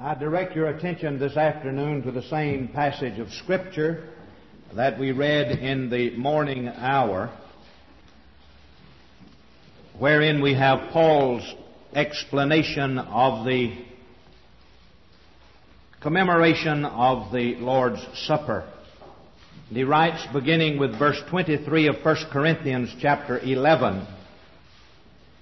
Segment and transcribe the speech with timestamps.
[0.00, 4.10] I direct your attention this afternoon to the same passage of Scripture
[4.76, 7.36] that we read in the morning hour,
[9.98, 11.52] wherein we have Paul's
[11.92, 13.76] explanation of the
[16.00, 18.72] commemoration of the Lord's Supper.
[19.68, 24.06] He writes, beginning with verse 23 of 1 Corinthians chapter 11,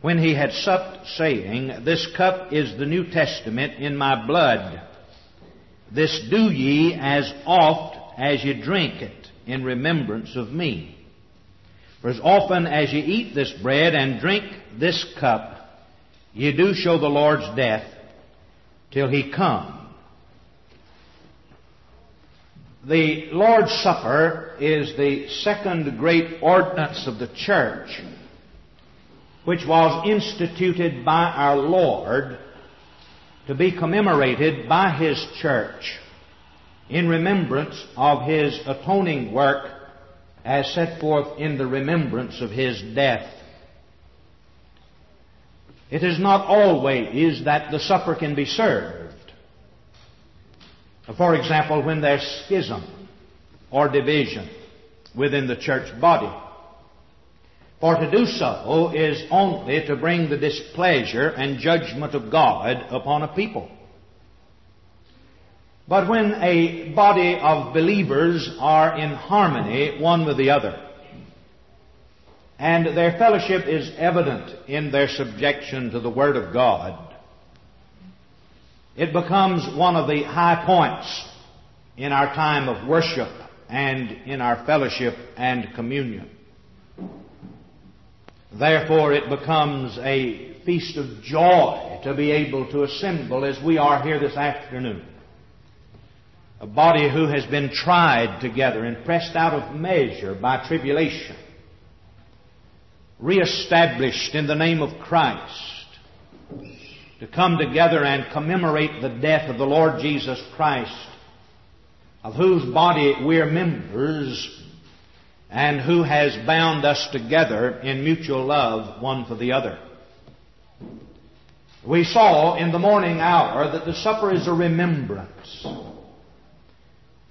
[0.00, 4.82] when he had supped, saying, This cup is the New Testament in my blood.
[5.94, 10.96] This do ye as oft as ye drink it in remembrance of me.
[12.00, 14.44] For as often as ye eat this bread and drink
[14.78, 15.68] this cup,
[16.32, 17.84] ye do show the Lord's death
[18.90, 19.76] till he come.
[22.86, 28.00] The Lord's Supper is the second great ordinance of the church,
[29.44, 32.38] which was instituted by our Lord
[33.46, 35.98] to be commemorated by His church
[36.88, 39.70] in remembrance of His atoning work
[40.44, 43.32] as set forth in the remembrance of His death.
[45.90, 49.14] It is not always that the supper can be served.
[51.16, 52.84] For example, when there's schism
[53.70, 54.48] or division
[55.16, 56.30] within the church body.
[57.80, 63.22] For to do so is only to bring the displeasure and judgment of God upon
[63.22, 63.70] a people.
[65.88, 70.88] But when a body of believers are in harmony one with the other,
[72.58, 77.16] and their fellowship is evident in their subjection to the Word of God,
[78.94, 81.24] it becomes one of the high points
[81.96, 83.30] in our time of worship
[83.70, 86.28] and in our fellowship and communion.
[88.52, 94.02] Therefore, it becomes a feast of joy to be able to assemble as we are
[94.02, 95.04] here this afternoon.
[96.60, 101.36] A body who has been tried together and pressed out of measure by tribulation,
[103.18, 105.86] reestablished in the name of Christ,
[107.20, 111.08] to come together and commemorate the death of the Lord Jesus Christ,
[112.22, 114.59] of whose body we're members,
[115.50, 119.78] and who has bound us together in mutual love one for the other.
[121.86, 125.66] We saw in the morning hour that the supper is a remembrance,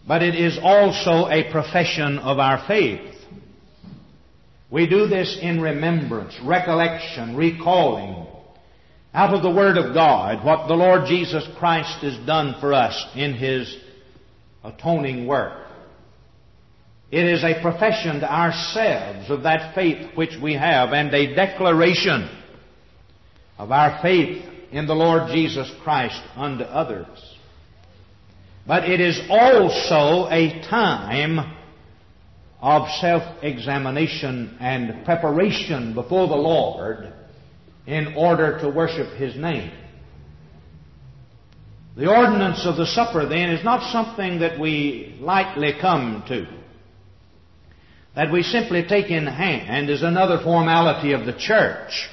[0.07, 3.15] but it is also a profession of our faith.
[4.71, 8.27] We do this in remembrance, recollection, recalling,
[9.13, 13.07] out of the Word of God what the Lord Jesus Christ has done for us
[13.15, 13.75] in His
[14.63, 15.68] atoning work.
[17.11, 22.29] It is a profession to ourselves of that faith which we have and a declaration
[23.57, 27.07] of our faith in the Lord Jesus Christ unto others.
[28.67, 31.55] But it is also a time
[32.61, 37.11] of self-examination and preparation before the Lord
[37.87, 39.71] in order to worship His name.
[41.97, 46.58] The ordinance of the supper then is not something that we lightly come to.
[48.19, 52.09] That we simply take in hand is another formality of the church.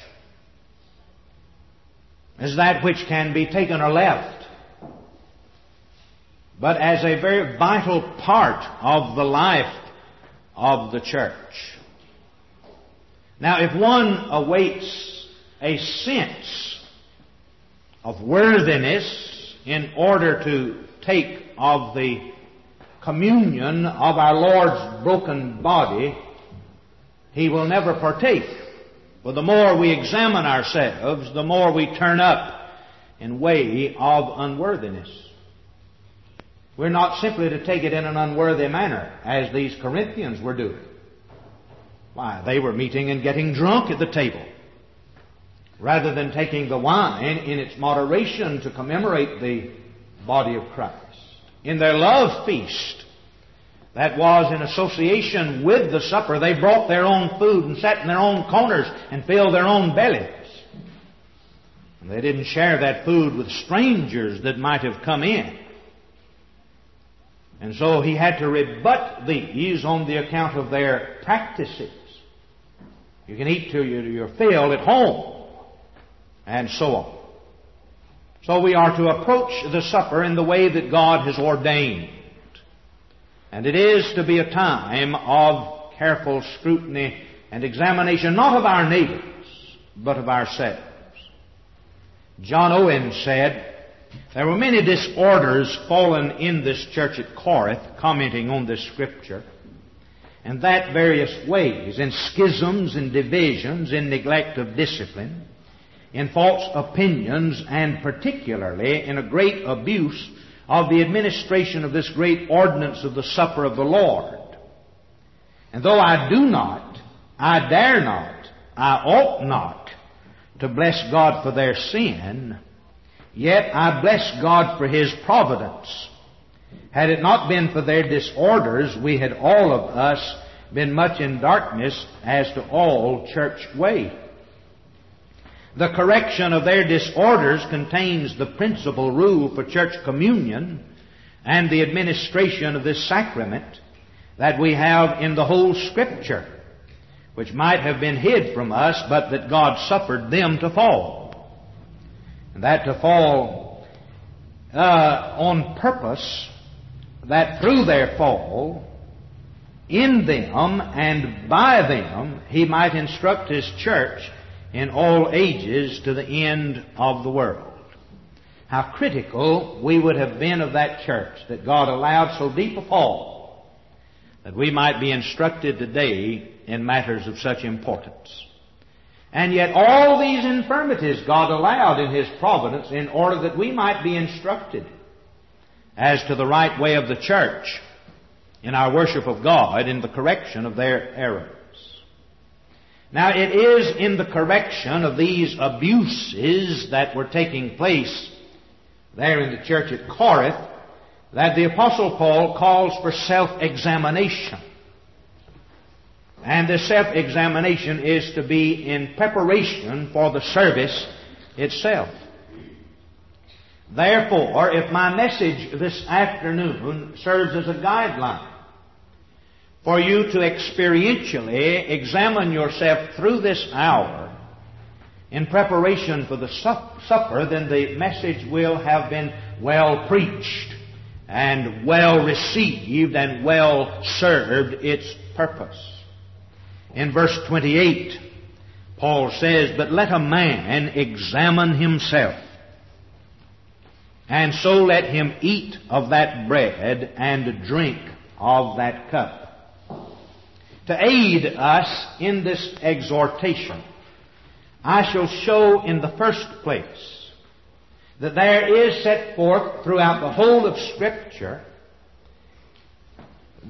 [2.39, 4.47] As that which can be taken or left.
[6.61, 9.75] But as a very vital part of the life
[10.55, 11.35] of the church.
[13.41, 15.27] Now if one awaits
[15.61, 16.85] a sense
[18.05, 22.31] of worthiness in order to take of the
[23.07, 26.19] communion of our Lord's broken body,
[27.33, 28.43] he will never partake.
[29.23, 32.69] For the more we examine ourselves, the more we turn up
[33.21, 35.09] in way of unworthiness.
[36.77, 40.83] We're not simply to take it in an unworthy manner, as these Corinthians were doing.
[42.13, 44.45] Why, they were meeting and getting drunk at the table
[45.79, 49.71] rather than taking the wine in its moderation to commemorate the
[50.27, 51.26] body of Christ.
[51.67, 53.05] In their love feast,
[53.97, 58.07] that was in association with the supper, they brought their own food and sat in
[58.07, 60.47] their own corners and filled their own bellies.
[62.01, 65.59] And They didn't share that food with strangers that might have come in.
[67.61, 71.91] And so he had to rebut these on the account of their practices.
[73.27, 75.49] You can eat till you're filled at home,
[76.47, 77.16] and so on.
[78.47, 82.11] So we are to approach the supper in the way that God has ordained.
[83.51, 88.89] And it is to be a time of careful scrutiny and examination, not of our
[88.89, 89.47] neighbors,
[89.97, 90.81] but of ourselves.
[92.41, 93.75] John Owen said,
[94.33, 99.43] there were many disorders fallen in this church at Corinth, commenting on this scripture,
[100.45, 105.49] and that various ways, in schisms and divisions, in neglect of discipline,
[106.17, 110.31] in false opinions, and particularly in a great abuse
[110.67, 114.39] of the administration of this great ordinance of the supper of the Lord.
[115.75, 116.99] And though I do not,
[117.39, 119.91] I dare not, I ought not
[120.61, 122.59] to bless God for their sin,
[123.35, 126.09] yet I bless God for His providence.
[126.93, 130.35] Had it not been for their disorders, we had all of us
[130.73, 134.19] been much in darkness as to all church way.
[135.77, 140.83] The correction of their disorders contains the principal rule for church communion
[141.45, 143.79] and the administration of this sacrament
[144.39, 146.51] that we have in the whole Scripture,
[147.35, 151.53] which might have been hid from us, but that God suffered them to fall.
[152.55, 153.87] And that to fall
[154.73, 156.49] uh, on purpose,
[157.29, 158.83] that through their fall,
[159.91, 164.23] in them and by them, He might instruct His church
[164.77, 167.73] in all ages to the end of the world.
[168.69, 172.87] How critical we would have been of that church that God allowed so deep a
[172.87, 173.73] fall
[174.45, 178.45] that we might be instructed today in matters of such importance.
[179.33, 184.05] And yet all these infirmities God allowed in His providence in order that we might
[184.05, 184.87] be instructed
[185.97, 187.81] as to the right way of the church
[188.63, 191.56] in our worship of God in the correction of their errors.
[193.13, 198.31] Now it is in the correction of these abuses that were taking place
[199.17, 200.57] there in the church at Corinth
[201.33, 204.59] that the apostle Paul calls for self-examination.
[206.45, 211.07] And this self-examination is to be in preparation for the service
[211.57, 212.09] itself.
[213.95, 218.56] Therefore, if my message this afternoon serves as a guideline
[219.87, 224.37] for you to experientially examine yourself through this hour
[225.31, 230.75] in preparation for the supper, then the message will have been well preached
[231.29, 235.79] and well received and well served its purpose.
[236.93, 238.19] In verse 28,
[238.99, 242.35] Paul says, But let a man examine himself,
[244.29, 248.01] and so let him eat of that bread and drink
[248.41, 249.45] of that cup
[250.87, 253.83] to aid us in this exhortation,
[254.85, 257.31] I shall show in the first place
[258.21, 261.65] that there is set forth throughout the whole of Scripture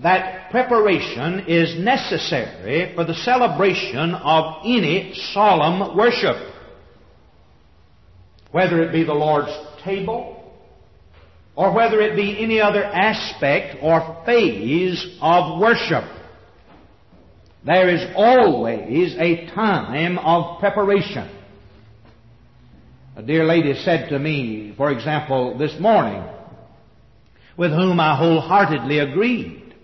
[0.02, 6.36] that preparation is necessary for the celebration of any solemn worship,
[8.50, 10.54] whether it be the Lord's table,
[11.54, 16.04] or whether it be any other aspect or phase of worship.
[17.66, 21.28] There is always a time of preparation.
[23.16, 26.22] A dear lady said to me, for example, this morning,
[27.56, 29.74] with whom I wholeheartedly agreed,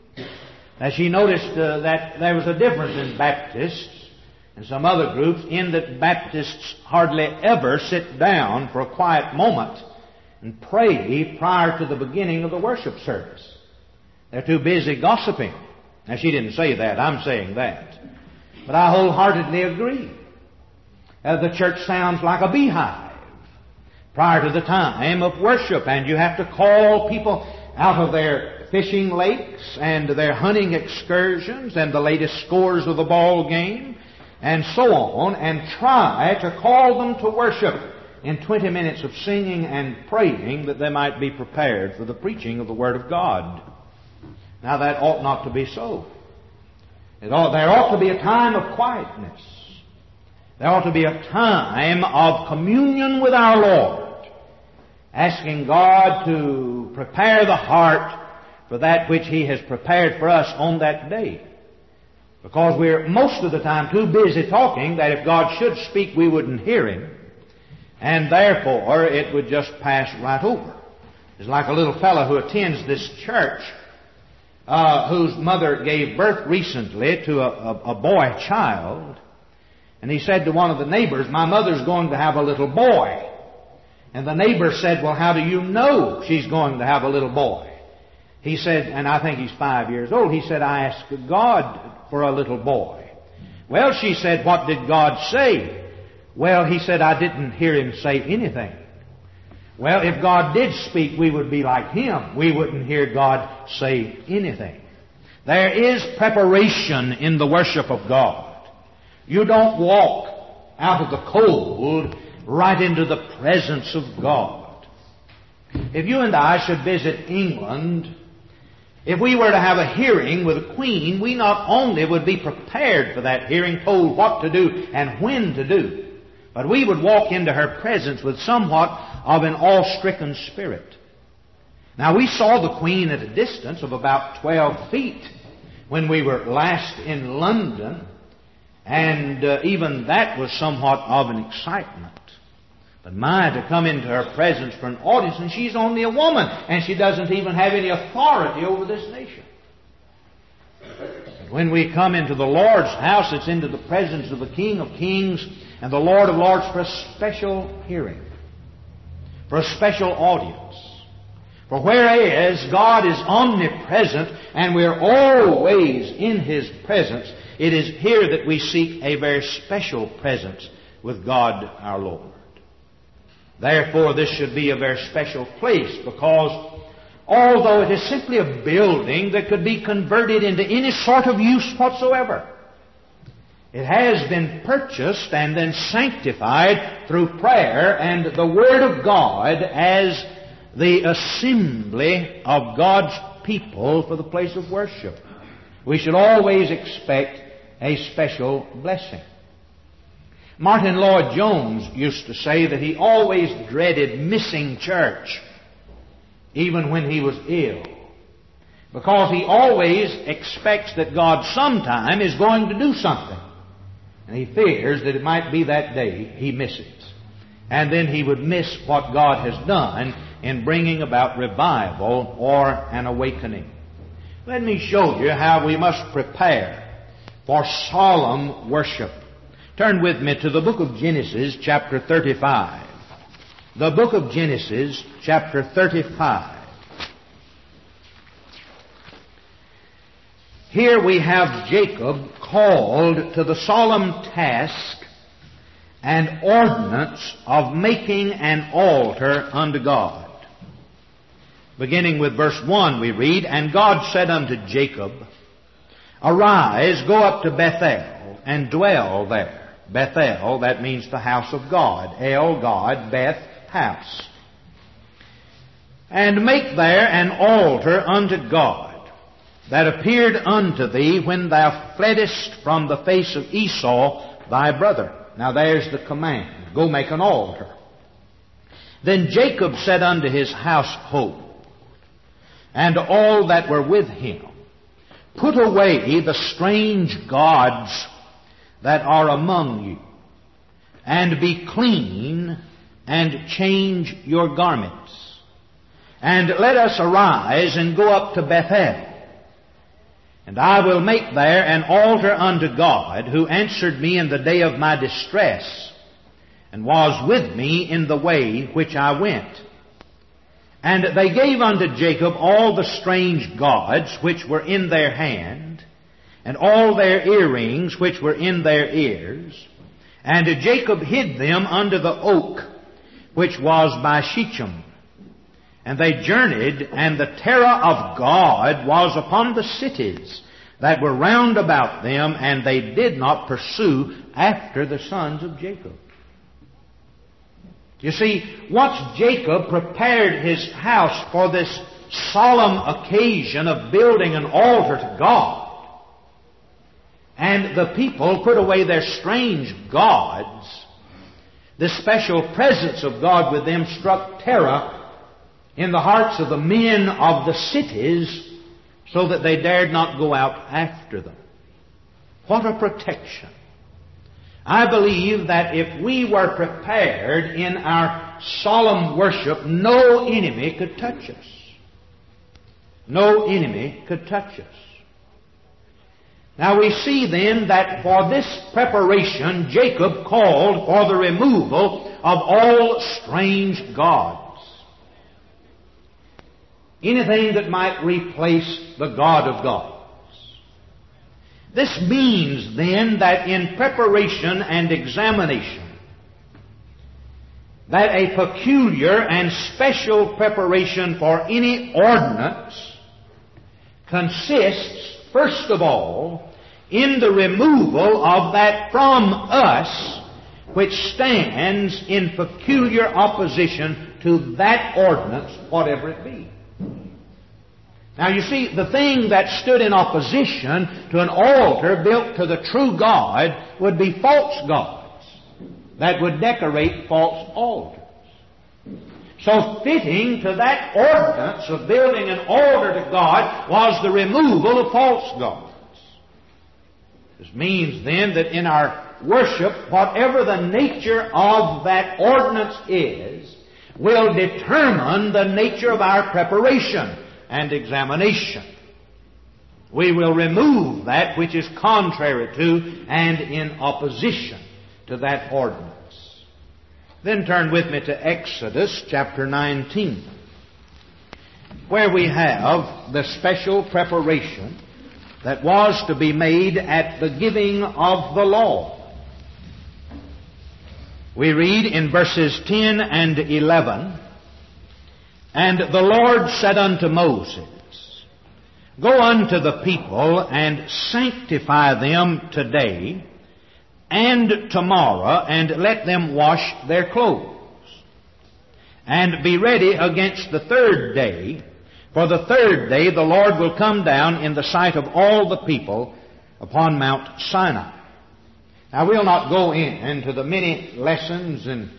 [0.78, 4.06] that she noticed uh, that there was a difference in Baptists
[4.54, 9.84] and some other groups in that Baptists hardly ever sit down for a quiet moment
[10.40, 13.44] and pray prior to the beginning of the worship service.
[14.30, 15.54] They're too busy gossiping.
[16.08, 16.98] Now, she didn't say that.
[16.98, 17.98] I'm saying that.
[18.66, 20.10] But I wholeheartedly agree.
[21.24, 23.12] Uh, the church sounds like a beehive
[24.14, 28.66] prior to the time of worship, and you have to call people out of their
[28.70, 33.96] fishing lakes and their hunting excursions and the latest scores of the ball game
[34.42, 37.74] and so on, and try to call them to worship
[38.24, 42.58] in 20 minutes of singing and praying that they might be prepared for the preaching
[42.58, 43.71] of the Word of God.
[44.62, 46.06] Now that ought not to be so.
[47.22, 49.40] Ought, there ought to be a time of quietness.
[50.58, 54.28] There ought to be a time of communion with our Lord,
[55.12, 58.20] asking God to prepare the heart
[58.68, 61.46] for that which He has prepared for us on that day.
[62.42, 66.28] Because we're most of the time too busy talking that if God should speak we
[66.28, 67.10] wouldn't hear Him.
[68.00, 70.74] And therefore, it would just pass right over.
[71.38, 73.62] It's like a little fellow who attends this church,
[74.66, 79.18] uh, whose mother gave birth recently to a, a, a boy child.
[80.00, 82.68] And he said to one of the neighbors, my mother's going to have a little
[82.68, 83.28] boy.
[84.14, 87.32] And the neighbor said, well, how do you know she's going to have a little
[87.32, 87.68] boy?
[88.42, 92.22] He said, and I think he's five years old, he said, I asked God for
[92.22, 93.08] a little boy.
[93.68, 95.90] Well, she said, what did God say?
[96.36, 98.72] Well, he said, I didn't hear him say anything.
[99.78, 102.36] Well, if God did speak, we would be like him.
[102.36, 104.80] We wouldn't hear God say anything.
[105.46, 108.68] There is preparation in the worship of God.
[109.26, 110.28] You don't walk
[110.78, 112.14] out of the cold
[112.46, 114.86] right into the presence of God.
[115.72, 118.14] If you and I should visit England
[119.04, 122.40] if we were to have a hearing with a queen, we not only would be
[122.40, 126.18] prepared for that hearing, told what to do and when to do,
[126.54, 130.94] but we would walk into her presence with somewhat of an awe-stricken spirit.
[131.98, 135.22] Now we saw the queen at a distance of about 12 feet
[135.88, 138.06] when we were last in London,
[138.86, 142.18] and uh, even that was somewhat of an excitement.
[143.04, 146.46] But my, to come into her presence for an audience, and she's only a woman,
[146.46, 149.44] and she doesn't even have any authority over this nation.
[151.50, 154.88] When we come into the Lord's house, it's into the presence of the King of
[154.98, 155.46] Kings
[155.82, 158.22] and the Lord of Lords for a special hearing,
[159.52, 160.74] for a special audience.
[161.68, 168.46] For whereas God is omnipresent and we're always in His presence, it is here that
[168.46, 170.66] we seek a very special presence
[171.02, 172.32] with God our Lord.
[173.60, 176.82] Therefore, this should be a very special place because
[177.26, 181.74] although it is simply a building that could be converted into any sort of use
[181.78, 182.51] whatsoever,
[183.72, 190.22] it has been purchased and then sanctified through prayer and the Word of God as
[190.76, 195.16] the assembly of God's people for the place of worship.
[195.86, 197.40] We should always expect
[197.80, 199.22] a special blessing.
[200.58, 205.40] Martyn Lloyd-Jones used to say that he always dreaded missing church,
[206.54, 207.82] even when he was ill.
[208.92, 213.38] Because he always expects that God sometime is going to do something.
[214.32, 217.12] And he fears that it might be that day he misses.
[217.68, 223.04] And then he would miss what God has done in bringing about revival or an
[223.04, 223.70] awakening.
[224.46, 227.04] Let me show you how we must prepare
[227.44, 229.10] for solemn worship.
[229.76, 232.88] Turn with me to the book of Genesis, chapter 35.
[233.78, 236.61] The book of Genesis, chapter 35.
[240.72, 245.04] Here we have Jacob called to the solemn task
[246.02, 250.30] and ordinance of making an altar unto God.
[251.78, 255.12] Beginning with verse 1 we read, And God said unto Jacob,
[256.24, 262.16] Arise, go up to Bethel, and dwell there Bethel, that means the house of God.
[262.18, 263.36] El, God, Beth,
[263.68, 264.26] house.
[266.08, 268.91] And make there an altar unto God
[269.72, 275.10] that appeared unto thee when thou fleddest from the face of Esau thy brother.
[275.38, 276.74] Now there's the command.
[276.74, 277.74] Go make an altar.
[279.02, 281.56] Then Jacob said unto his household,
[282.74, 284.46] and all that were with him,
[285.38, 288.06] Put away the strange gods
[288.82, 289.98] that are among you,
[291.06, 292.58] and be clean,
[293.06, 295.38] and change your garments.
[296.20, 299.11] And let us arise and go up to Bethel.
[300.46, 304.62] And I will make there an altar unto God, who answered me in the day
[304.62, 305.92] of my distress,
[306.72, 309.56] and was with me in the way which I went.
[310.82, 315.84] And they gave unto Jacob all the strange gods which were in their hand,
[316.44, 319.68] and all their earrings which were in their ears.
[320.24, 322.60] And Jacob hid them under the oak
[323.34, 324.84] which was by Shechem.
[325.84, 330.42] And they journeyed, and the terror of God was upon the cities
[330.80, 335.92] that were round about them, and they did not pursue after the sons of Jacob.
[338.00, 341.80] You see, once Jacob prepared his house for this
[342.32, 345.60] solemn occasion of building an altar to God,
[347.38, 350.66] and the people put away their strange gods,
[351.78, 355.01] the special presence of God with them struck terror
[355.76, 358.50] in the hearts of the men of the cities
[359.12, 361.36] so that they dared not go out after them.
[362.46, 363.50] What a protection.
[364.64, 371.30] I believe that if we were prepared in our solemn worship, no enemy could touch
[371.30, 371.46] us.
[373.08, 374.74] No enemy could touch us.
[376.58, 383.00] Now we see then that for this preparation, Jacob called for the removal of all
[383.22, 384.41] strange gods.
[387.02, 389.92] Anything that might replace the God of gods.
[391.74, 395.98] This means then that in preparation and examination,
[397.90, 402.92] that a peculiar and special preparation for any ordinance
[404.08, 406.52] consists, first of all,
[406.90, 410.20] in the removal of that from us
[410.74, 416.50] which stands in peculiar opposition to that ordinance, whatever it be.
[418.18, 422.62] Now you see, the thing that stood in opposition to an altar built to the
[422.70, 425.24] true God would be false gods
[425.98, 428.00] that would decorate false altars.
[429.40, 434.92] So fitting to that ordinance of building an altar to God was the removal of
[434.92, 435.72] false gods.
[437.38, 443.56] This means then that in our worship, whatever the nature of that ordinance is,
[443.98, 447.21] will determine the nature of our preparation
[447.52, 448.64] and examination.
[449.92, 454.58] We will remove that which is contrary to and in opposition
[455.08, 455.92] to that ordinance.
[457.22, 460.24] Then turn with me to Exodus chapter 19,
[461.90, 464.80] where we have the special preparation
[465.44, 468.98] that was to be made at the giving of the law.
[471.36, 474.21] We read in verses 10 and 11,
[475.54, 477.68] And the Lord said unto Moses,
[479.00, 483.24] Go unto the people and sanctify them today
[484.10, 487.56] and tomorrow, and let them wash their clothes.
[489.06, 491.62] And be ready against the third day,
[492.12, 495.64] for the third day the Lord will come down in the sight of all the
[495.66, 496.14] people
[496.60, 497.98] upon Mount Sinai.
[498.92, 501.90] Now we'll not go in into the many lessons and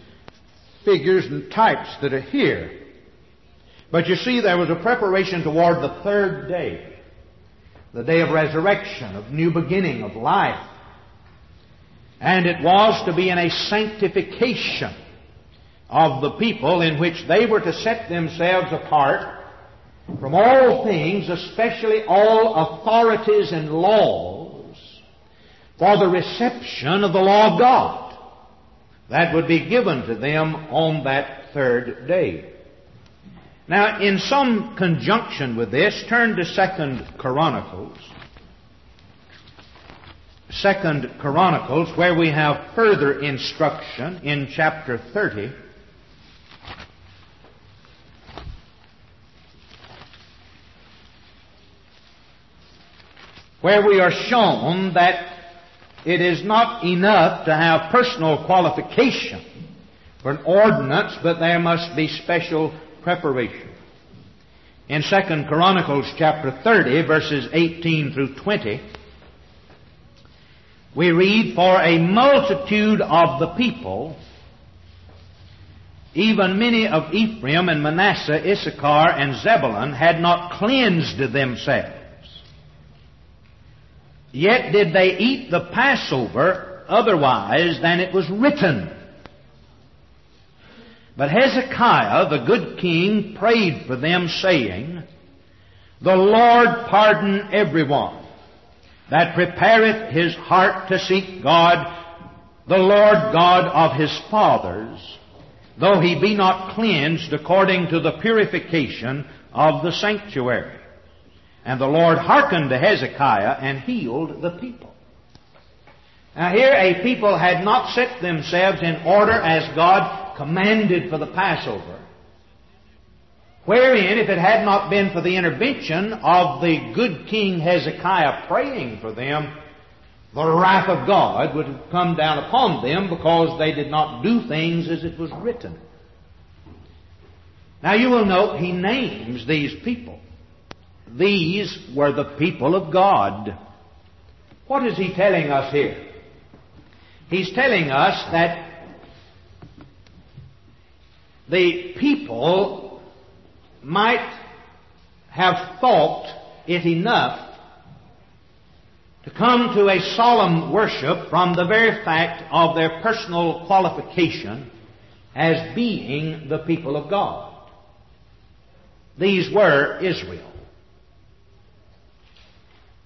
[0.85, 2.82] figures and types that are here.
[3.93, 6.95] But you see, there was a preparation toward the third day,
[7.93, 10.67] the day of resurrection, of new beginning, of life.
[12.19, 14.95] And it was to be in a sanctification
[15.89, 19.45] of the people in which they were to set themselves apart
[20.19, 24.75] from all things, especially all authorities and laws,
[25.77, 28.19] for the reception of the law of God
[29.11, 32.52] that would be given to them on that third day.
[33.67, 37.97] Now, in some conjunction with this, turn to Second Chronicles.
[40.49, 45.51] Second Chronicles, where we have further instruction in chapter 30.
[53.61, 55.37] where we are shown that
[56.05, 59.41] it is not enough to have personal qualification
[60.21, 63.69] for an ordinance, but there must be special preparation.
[64.89, 68.81] In 2 Chronicles chapter 30, verses 18 through 20,
[70.95, 74.15] we read, For a multitude of the people,
[76.13, 82.03] even many of Ephraim and Manasseh, Issachar and Zebulun, had not cleansed themselves
[84.33, 88.89] Yet did they eat the Passover otherwise than it was written.
[91.15, 95.03] But Hezekiah, the good king, prayed for them, saying,
[96.01, 98.25] The Lord pardon everyone
[99.11, 101.85] that prepareth his heart to seek God,
[102.67, 104.99] the Lord God of his fathers,
[105.79, 110.79] though he be not cleansed according to the purification of the sanctuary.
[111.63, 114.93] And the Lord hearkened to Hezekiah and healed the people.
[116.35, 119.73] Now here a people had not set themselves in order as
[120.37, 121.99] Commanded for the Passover.
[123.65, 128.99] Wherein, if it had not been for the intervention of the good King Hezekiah praying
[128.99, 129.57] for them,
[130.35, 134.47] the wrath of God would have come down upon them because they did not do
[134.47, 135.79] things as it was written.
[137.81, 140.19] Now you will note he names these people.
[141.17, 143.57] These were the people of God.
[144.67, 146.11] What is he telling us here?
[147.29, 148.72] He's telling us that
[151.49, 153.01] the people
[153.81, 154.39] might
[155.29, 156.27] have thought
[156.67, 157.57] it enough
[159.23, 164.69] to come to a solemn worship from the very fact of their personal qualification
[165.35, 167.51] as being the people of God.
[169.17, 170.51] These were Israel.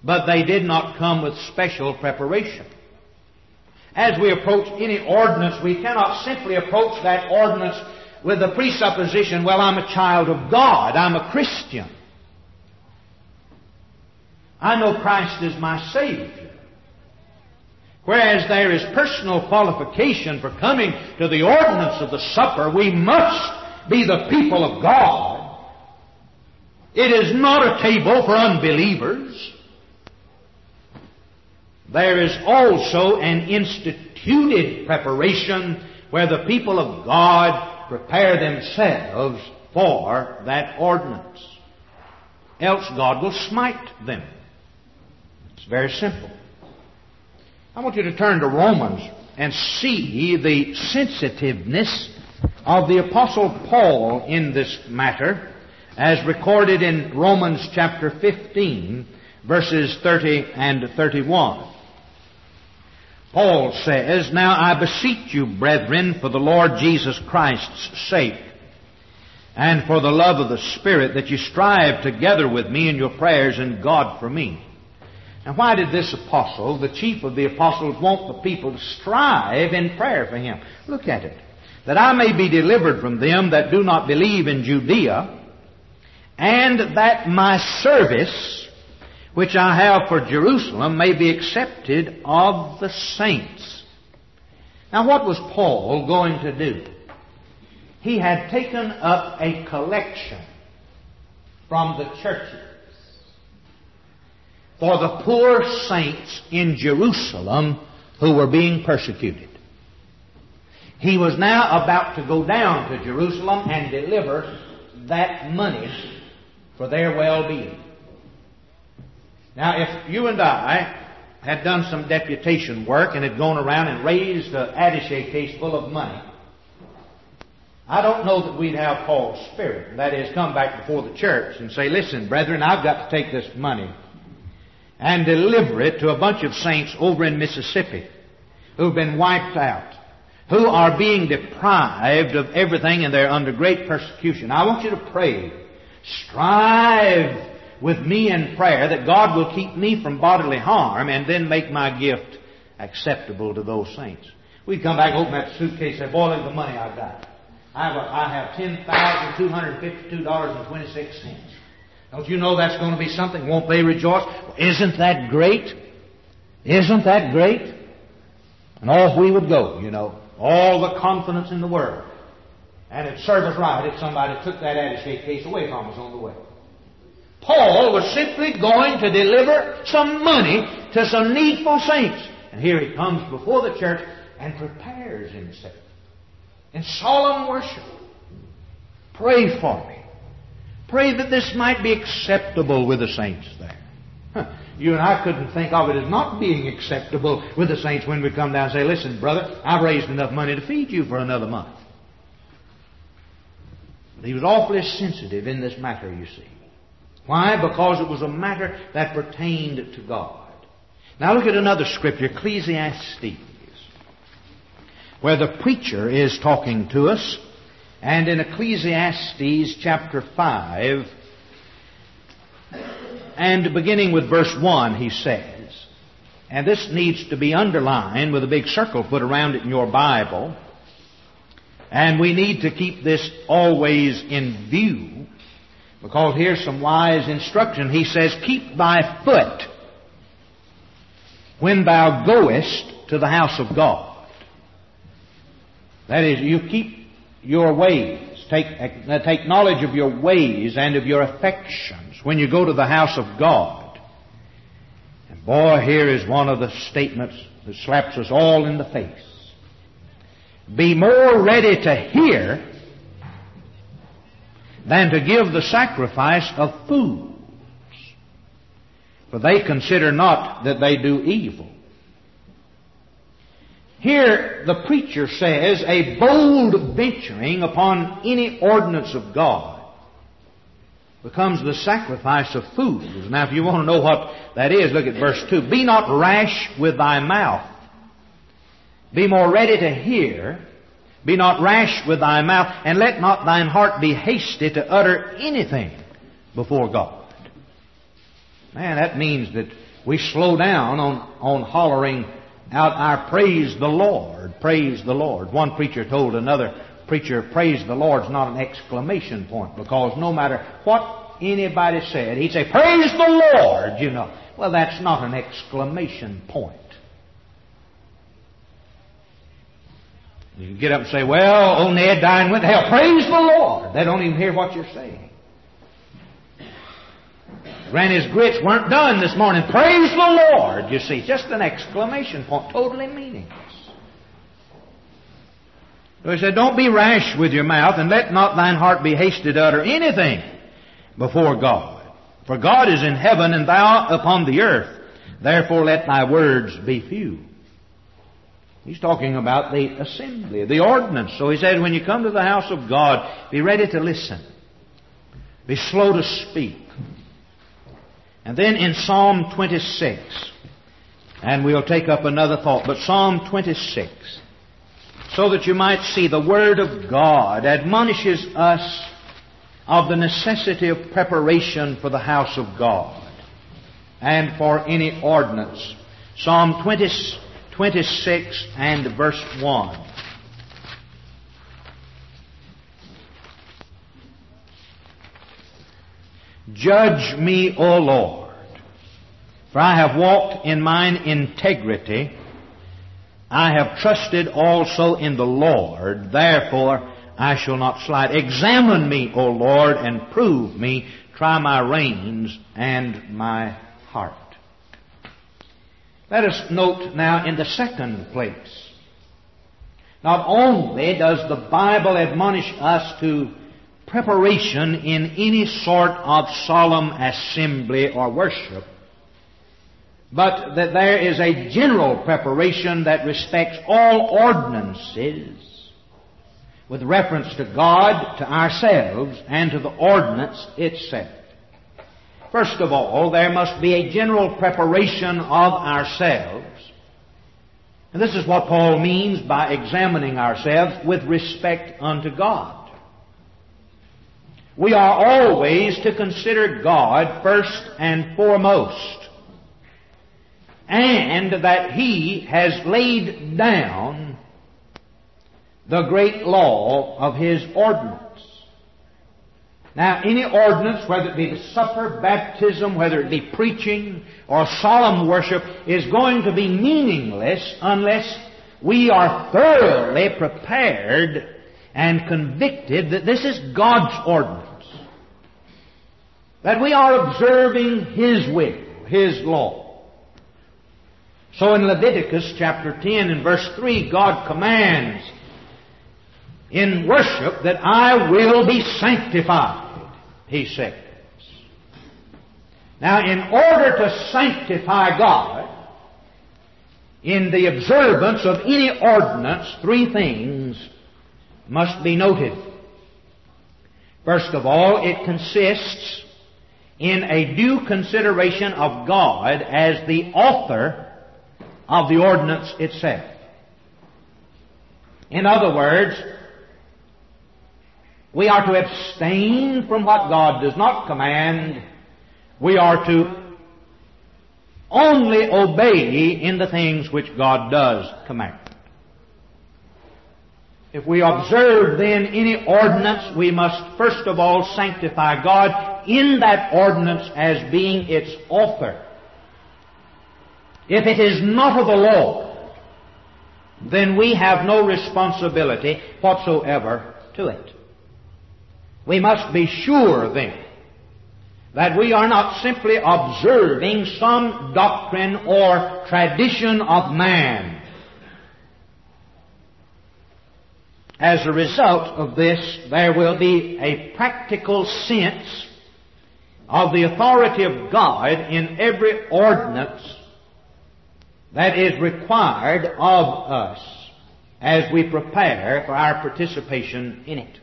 [0.02, 2.66] But they did not come with special preparation.
[3.94, 7.76] As we approach any ordinance, we cannot simply approach that ordinance
[8.24, 11.88] with the presupposition, well, I'm a child of God, I'm a Christian.
[14.60, 16.50] I know Christ is my Savior.
[18.04, 23.90] Whereas there is personal qualification for coming to the ordinance of the supper, we must
[23.90, 25.38] be the people of God.
[26.94, 29.52] It is not a table for unbelievers.
[31.92, 39.40] There is also an instituted preparation where the people of God prepare themselves
[39.72, 41.58] for that ordinance.
[42.60, 44.22] Else God will smite them.
[45.56, 46.30] It's very simple.
[47.74, 52.10] I want you to turn to Romans and see the sensitiveness
[52.66, 55.54] of the Apostle Paul in this matter
[55.96, 59.06] as recorded in Romans chapter 15
[59.46, 61.77] verses 30 and 31.
[63.32, 68.40] Paul says, Now I beseech you, brethren, for the Lord Jesus Christ's sake,
[69.54, 73.16] and for the love of the Spirit, that you strive together with me in your
[73.18, 74.64] prayers and God for me.
[75.44, 79.72] Now why did this apostle, the chief of the apostles, want the people to strive
[79.72, 80.60] in prayer for him?
[80.86, 81.36] Look at it.
[81.86, 85.34] That I may be delivered from them that do not believe in Judea,
[86.36, 88.67] and that my service
[89.38, 93.84] which I have for Jerusalem may be accepted of the saints.
[94.92, 96.84] Now what was Paul going to do?
[98.00, 100.44] He had taken up a collection
[101.68, 102.64] from the churches
[104.80, 107.78] for the poor saints in Jerusalem
[108.18, 109.50] who were being persecuted.
[110.98, 114.58] He was now about to go down to Jerusalem and deliver
[115.06, 116.26] that money
[116.76, 117.84] for their well-being.
[119.56, 121.06] Now, if you and I
[121.42, 125.76] had done some deputation work and had gone around and raised an attache case full
[125.76, 126.22] of money,
[127.88, 129.96] I don't know that we'd have Paul's spirit.
[129.96, 133.32] That is, come back before the church and say, listen, brethren, I've got to take
[133.32, 133.90] this money
[134.98, 138.06] and deliver it to a bunch of saints over in Mississippi
[138.76, 139.94] who've been wiped out,
[140.50, 144.50] who are being deprived of everything and they're under great persecution.
[144.50, 145.52] I want you to pray.
[146.26, 151.48] Strive with me in prayer that God will keep me from bodily harm and then
[151.48, 152.38] make my gift
[152.78, 154.30] acceptable to those saints.
[154.66, 157.26] We'd come back, open that suitcase, say, boy, look at the money I've got.
[157.74, 161.40] I have, have $10,252.26.
[162.10, 163.46] Don't you know that's going to be something?
[163.46, 164.24] Won't they rejoice?
[164.58, 165.72] Isn't that great?
[166.64, 167.74] Isn't that great?
[168.80, 170.18] And off we would go, you know.
[170.38, 172.04] All the confidence in the world.
[172.90, 176.12] And it'd serve us right if somebody took that attache case away from us on
[176.12, 176.34] the way.
[177.40, 182.26] Paul was simply going to deliver some money to some needful saints.
[182.52, 184.06] And here he comes before the church
[184.38, 185.74] and prepares himself
[186.72, 187.84] in solemn worship.
[189.14, 189.96] Pray for me.
[190.88, 194.56] Pray that this might be acceptable with the saints there.
[194.78, 198.22] You and I couldn't think of it as not being acceptable with the saints when
[198.22, 201.18] we come down and say, listen, brother, I've raised enough money to feed you for
[201.18, 201.76] another month.
[204.16, 206.46] But he was awfully sensitive in this matter, you see.
[207.28, 207.60] Why?
[207.60, 210.50] Because it was a matter that pertained to God.
[211.20, 213.36] Now look at another scripture, Ecclesiastes,
[215.20, 217.36] where the preacher is talking to us.
[218.00, 221.06] And in Ecclesiastes chapter 5,
[223.36, 225.86] and beginning with verse 1, he says,
[226.50, 229.86] and this needs to be underlined with a big circle put around it in your
[229.86, 230.56] Bible,
[231.90, 235.18] and we need to keep this always in view
[236.02, 237.90] because here's some wise instruction.
[237.90, 239.62] He says, Keep thy foot
[241.60, 244.26] when thou goest to the house of God.
[246.08, 247.06] That is, you keep
[247.42, 248.46] your ways.
[248.48, 252.72] Take, uh, take knowledge of your ways and of your affections when you go to
[252.72, 253.98] the house of God.
[255.28, 259.52] And boy, here is one of the statements that slaps us all in the face.
[260.74, 262.67] Be more ready to hear
[264.88, 267.34] than to give the sacrifice of fools.
[269.30, 271.70] For they consider not that they do evil.
[274.00, 279.78] Here the preacher says a bold venturing upon any ordinance of God
[281.22, 283.28] becomes the sacrifice of fools.
[283.28, 285.68] Now, if you want to know what that is, look at verse 2.
[285.68, 287.68] Be not rash with thy mouth.
[289.12, 290.64] Be more ready to hear.
[291.28, 295.36] Be not rash with thy mouth, and let not thine heart be hasty to utter
[295.36, 295.90] anything
[296.54, 297.30] before God.
[298.74, 299.66] Man, that means that
[300.06, 302.24] we slow down on, on hollering
[302.72, 305.52] out our praise the Lord, praise the Lord.
[305.52, 306.74] One preacher told another
[307.06, 312.52] preacher, praise the Lord's not an exclamation point because no matter what anybody said, he'd
[312.52, 314.34] say, praise the Lord, you know.
[314.56, 316.87] Well, that's not an exclamation point.
[320.58, 322.90] You get up and say, well, old Ned died went to hell.
[322.90, 323.94] Praise the Lord.
[323.94, 325.30] They don't even hear what you're saying.
[327.92, 329.62] Granny's grits weren't done this morning.
[329.70, 330.92] Praise the Lord.
[330.92, 333.54] You see, just an exclamation point, totally meaningless.
[336.24, 339.14] So he said, Don't be rash with your mouth, and let not thine heart be
[339.14, 340.42] hasty to utter anything
[341.16, 342.04] before God.
[342.46, 345.00] For God is in heaven, and thou upon the earth.
[345.42, 347.38] Therefore let thy words be few.
[348.88, 351.32] He's talking about the assembly, the ordinance.
[351.36, 354.40] So he said, when you come to the house of God, be ready to listen.
[355.66, 356.78] Be slow to speak.
[358.46, 360.22] And then in Psalm 26,
[361.42, 364.10] and we'll take up another thought, but Psalm 26,
[365.34, 369.02] so that you might see the Word of God admonishes us
[369.86, 373.22] of the necessity of preparation for the house of God
[374.22, 375.94] and for any ordinance.
[376.38, 377.06] Psalm 20,
[377.78, 380.10] 26 and verse 1.
[386.72, 388.52] Judge me, O Lord,
[389.72, 392.36] for I have walked in mine integrity.
[393.48, 398.34] I have trusted also in the Lord, therefore I shall not slide.
[398.34, 401.08] Examine me, O Lord, and prove me.
[401.36, 403.70] Try my reins and my
[404.08, 404.47] heart.
[406.30, 408.84] Let us note now in the second place.
[410.22, 413.50] Not only does the Bible admonish us to
[414.06, 418.84] preparation in any sort of solemn assembly or worship,
[420.30, 425.56] but that there is a general preparation that respects all ordinances
[426.90, 431.30] with reference to God, to ourselves, and to the ordinance itself.
[432.50, 436.66] First of all, there must be a general preparation of ourselves.
[438.12, 442.90] And this is what Paul means by examining ourselves with respect unto God.
[444.78, 449.28] We are always to consider God first and foremost.
[450.88, 454.38] And that He has laid down
[455.90, 458.27] the great law of His ordinance.
[459.98, 465.28] Now, any ordinance, whether it be the supper, baptism, whether it be preaching or solemn
[465.28, 468.32] worship, is going to be meaningless unless
[468.80, 471.56] we are thoroughly prepared
[471.94, 474.86] and convicted that this is God's ordinance.
[476.62, 480.04] That we are observing His will, His law.
[481.56, 485.28] So in Leviticus chapter 10 and verse 3, God commands
[486.70, 489.87] in worship that I will be sanctified,
[490.48, 490.94] He says.
[493.00, 495.68] Now, in order to sanctify God,
[497.22, 500.88] in the observance of any ordinance, three things
[501.68, 502.56] must be noted.
[504.24, 506.22] First of all, it consists
[506.98, 511.12] in a due consideration of God as the author
[511.88, 513.24] of the ordinance itself.
[515.30, 516.16] In other words,
[518.34, 521.82] we are to abstain from what God does not command.
[522.60, 523.54] We are to
[524.90, 528.58] only obey in the things which God does command.
[530.92, 536.74] If we observe then any ordinance, we must first of all sanctify God in that
[536.74, 539.04] ordinance as being its author.
[540.88, 542.72] If it is not of the Lord,
[543.90, 547.77] then we have no responsibility whatsoever to it.
[549.08, 550.64] We must be sure then
[551.74, 557.78] that we are not simply observing some doctrine or tradition of man,
[561.20, 565.66] As a result of this, there will be a practical sense
[566.68, 570.00] of the authority of God in every ordinance
[571.54, 573.80] that is required of us
[574.60, 577.58] as we prepare for our participation in it.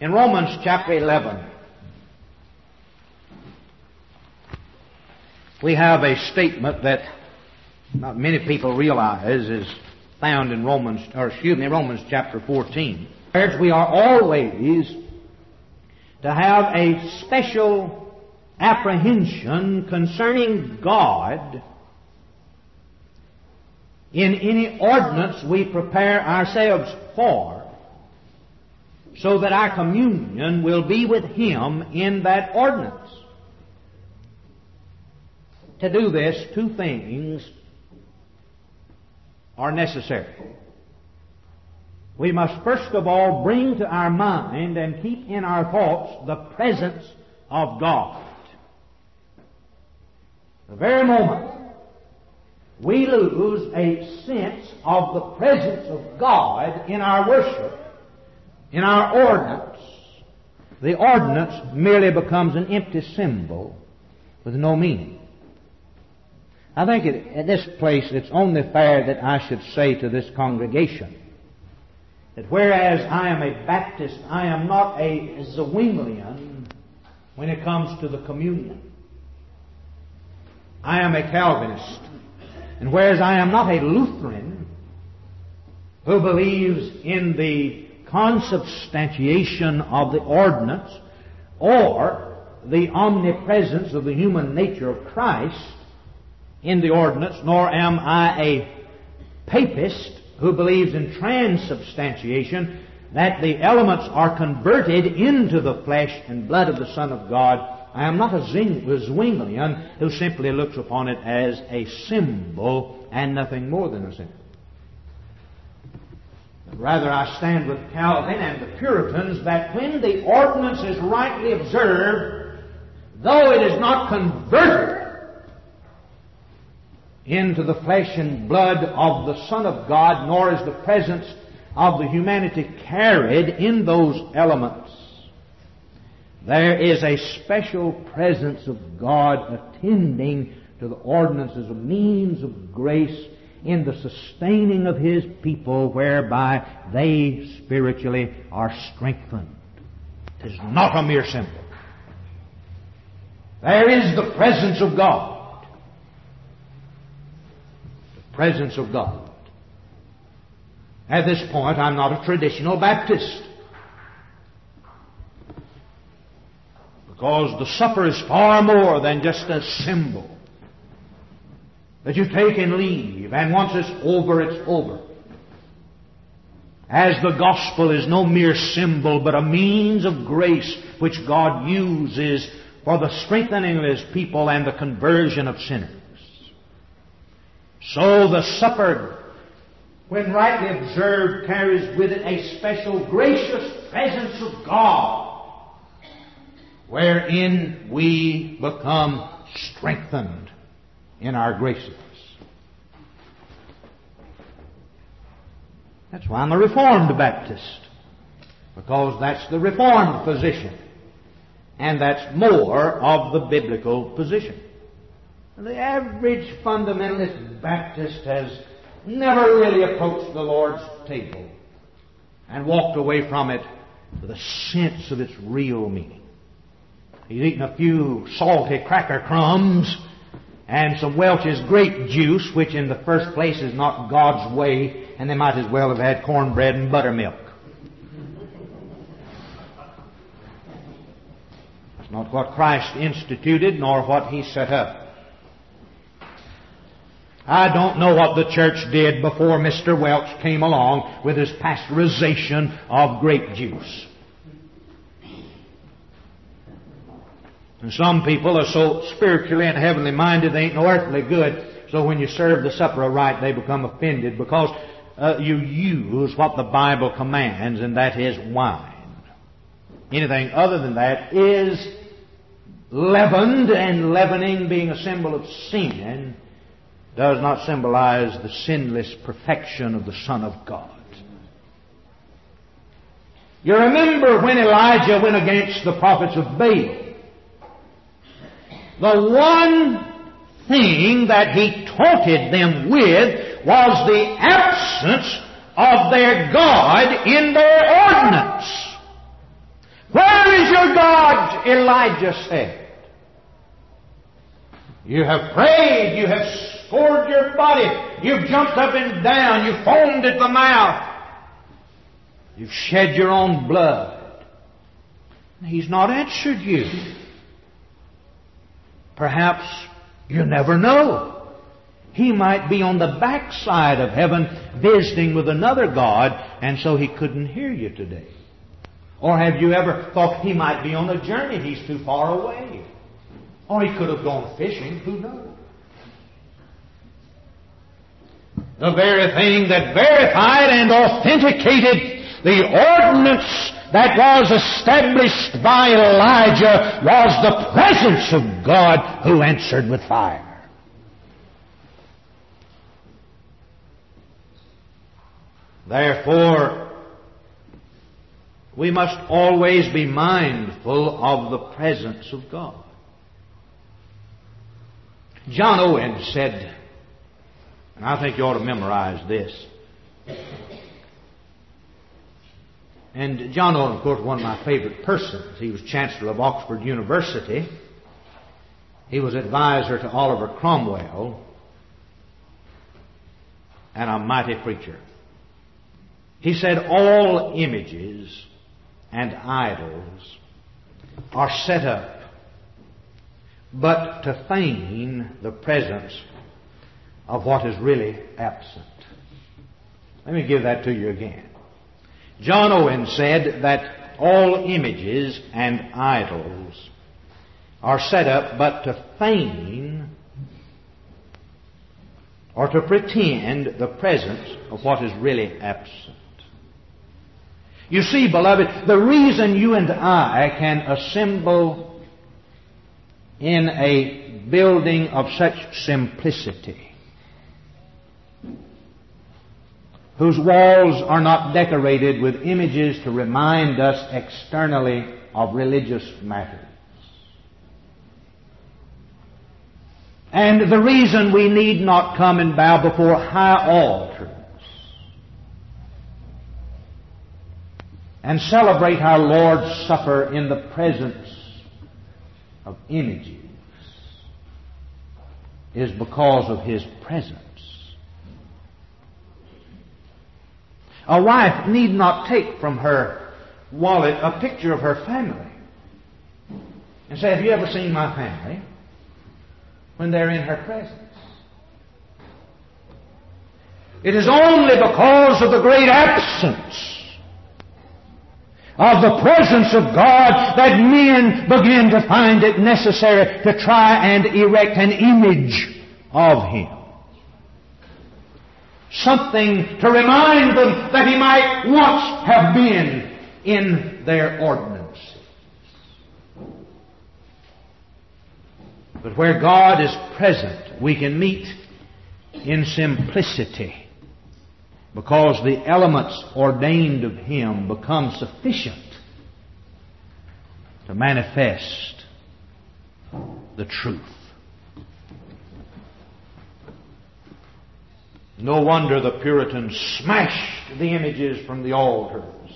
[0.00, 1.44] In Romans chapter 11,
[5.60, 7.00] we have a statement that
[7.92, 9.66] not many people realize is
[10.20, 13.08] found in Romans, or excuse me, Romans chapter 14.
[13.60, 14.86] We are always
[16.22, 18.14] to have a special
[18.60, 21.60] apprehension concerning God
[24.12, 27.57] in any ordinance we prepare ourselves for,
[29.18, 33.10] so that our communion will be with Him in that ordinance.
[35.80, 37.48] To do this, two things
[39.56, 40.34] are necessary.
[42.16, 46.36] We must first of all bring to our mind and keep in our thoughts the
[46.56, 47.04] presence
[47.48, 48.24] of God.
[50.68, 51.58] The very moment
[52.80, 57.87] we lose a sense of the presence of God in our worship,
[58.72, 59.80] in our ordinance,
[60.82, 63.76] the ordinance merely becomes an empty symbol
[64.44, 65.18] with no meaning.
[66.76, 70.30] I think it, at this place it's only fair that I should say to this
[70.36, 71.16] congregation
[72.36, 76.70] that whereas I am a Baptist, I am not a Zwinglian
[77.34, 78.80] when it comes to the communion.
[80.84, 82.00] I am a Calvinist.
[82.78, 84.68] And whereas I am not a Lutheran
[86.04, 90.90] who believes in the consubstantiation of the ordinance
[91.58, 95.74] or the omnipresence of the human nature of Christ
[96.62, 98.84] in the ordinance, nor am I a
[99.46, 106.68] papist who believes in transubstantiation, that the elements are converted into the flesh and blood
[106.68, 111.18] of the Son of God I am not a Zwinglian who simply looks upon it
[111.24, 114.34] as a symbol and nothing more than a symbol.
[116.78, 122.62] Rather, I stand with Calvin and the Puritans that when the ordinance is rightly observed,
[123.20, 125.08] though it is not converted
[127.26, 131.26] into the flesh and blood of the Son of God, nor is the presence
[131.74, 134.92] of the humanity carried in those elements,
[136.46, 143.26] there is a special presence of God attending to the ordinances of means of grace
[143.64, 149.54] in the sustaining of His people whereby they spiritually are strengthened.
[150.40, 151.64] It is not a mere symbol.
[153.62, 155.66] There is the presence of God.
[158.14, 159.30] The presence of God.
[161.08, 163.42] At this point, I'm not a traditional Baptist.
[167.08, 170.37] Because the supper is far more than just a symbol
[172.04, 175.00] that you take and leave, and once it's over, it's over.
[176.88, 182.50] As the gospel is no mere symbol, but a means of grace which God uses
[182.84, 185.90] for the strengthening of His people and the conversion of sinners.
[187.82, 189.22] So the supper,
[190.08, 195.28] when rightly observed, carries with it a special gracious presence of God
[196.88, 200.47] wherein we become strengthened
[201.20, 201.96] in our graces.
[206.10, 207.80] That's why I'm a Reformed Baptist.
[208.74, 210.78] Because that's the Reformed position.
[211.78, 214.60] And that's more of the biblical position.
[215.56, 218.60] The average fundamentalist Baptist has
[219.06, 221.50] never really approached the Lord's table
[222.48, 223.60] and walked away from it
[224.20, 224.38] with a
[224.70, 226.22] sense of its real meaning.
[227.28, 229.96] He's eaten a few salty cracker crumbs
[230.68, 235.28] and some Welch's grape juice, which in the first place is not God's way, and
[235.28, 237.40] they might as well have had cornbread and buttermilk.
[242.00, 245.06] It's not what Christ instituted nor what He set up.
[247.46, 249.98] I don't know what the church did before Mr.
[249.98, 254.06] Welch came along with his pasteurization of grape juice.
[257.80, 261.86] And some people are so spiritually and heavenly minded they ain't no earthly good.
[261.90, 264.70] So when you serve the supper right, they become offended because
[265.16, 268.94] uh, you use what the Bible commands, and that is wine.
[270.12, 271.86] Anything other than that is
[272.90, 276.34] leavened, and leavening being a symbol of sin,
[277.16, 280.94] does not symbolize the sinless perfection of the Son of God.
[283.64, 286.97] You remember when Elijah went against the prophets of Baal.
[289.00, 290.04] The one
[290.66, 295.40] thing that he taunted them with was the absence
[295.76, 298.88] of their God in their ordinance.
[300.10, 301.66] Where is your God?
[301.66, 302.88] Elijah said.
[305.04, 306.46] You have prayed, you have
[306.86, 307.88] scored your body,
[308.22, 311.02] you've jumped up and down, you've foamed at the mouth,
[312.56, 314.44] you've shed your own blood.
[315.64, 316.84] He's not answered you.
[319.18, 319.68] Perhaps
[320.28, 321.34] you never know.
[322.12, 324.46] He might be on the backside of heaven
[324.80, 328.28] visiting with another God, and so he couldn't hear you today.
[329.20, 331.58] Or have you ever thought he might be on a journey?
[331.58, 332.84] He's too far away.
[333.68, 335.00] Or he could have gone fishing.
[335.00, 335.48] Who knows?
[338.78, 347.30] The very thing that verified and authenticated the ordinance that was established by Elijah was
[347.42, 350.44] the presence of God who answered with fire.
[355.88, 356.92] Therefore,
[358.76, 362.84] we must always be mindful of the presence of God.
[365.50, 366.76] John Owen said,
[367.96, 369.66] and I think you ought to memorize this.
[373.18, 375.58] And John Owen, of course, one of my favorite persons.
[375.58, 377.68] He was Chancellor of Oxford University.
[379.08, 381.44] He was advisor to Oliver Cromwell
[383.92, 385.00] and a mighty preacher.
[386.38, 388.46] He said, All images
[389.10, 390.36] and idols
[391.32, 392.20] are set up
[393.72, 396.16] but to feign the presence
[397.26, 398.86] of what is really absent.
[400.24, 401.48] Let me give that to you again.
[402.40, 406.90] John Owen said that all images and idols
[407.82, 410.10] are set up but to feign
[412.54, 416.16] or to pretend the presence of what is really absent.
[417.88, 422.02] You see, beloved, the reason you and I can assemble
[423.40, 426.87] in a building of such simplicity,
[430.18, 436.66] whose walls are not decorated with images to remind us externally of religious matters.
[440.32, 444.28] And the reason we need not come and bow before high altars
[448.24, 451.28] and celebrate our Lord's Supper in the presence
[452.66, 453.44] of images
[455.74, 457.38] is because of His presence.
[461.08, 463.32] A wife need not take from her
[463.72, 465.50] wallet a picture of her family
[467.10, 468.62] and say, Have you ever seen my family?
[469.98, 470.94] when they're in her presence.
[474.04, 476.94] It is only because of the great absence
[478.78, 484.24] of the presence of God that men begin to find it necessary to try and
[484.26, 485.82] erect an image
[486.12, 486.77] of Him.
[488.90, 495.14] Something to remind them that He might once have been in their ordinances.
[499.02, 501.46] But where God is present, we can meet
[502.32, 503.86] in simplicity
[504.94, 508.84] because the elements ordained of Him become sufficient
[510.86, 512.04] to manifest
[513.56, 514.00] the truth.
[518.40, 522.52] No wonder the Puritans smashed the images from the altars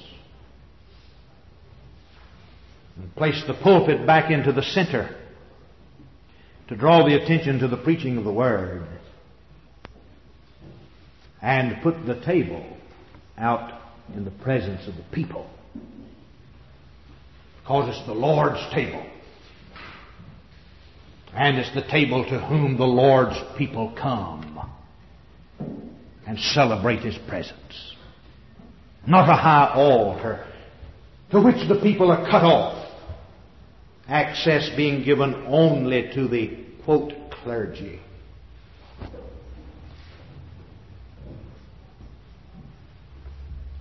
[2.97, 5.17] and placed the pulpit back into the center
[6.69, 8.87] to draw the attention to the preaching of the Word
[11.41, 12.65] and put the table
[13.37, 13.81] out
[14.15, 15.51] in the presence of the people.
[17.61, 19.05] Because it's the Lord's table.
[21.35, 24.52] And it's the table to whom the Lord's people come
[26.27, 27.95] and celebrate His presence.
[29.07, 30.47] Not a high altar
[31.33, 32.79] to which the people are cut off.
[34.07, 38.01] Access being given only to the, quote, clergy.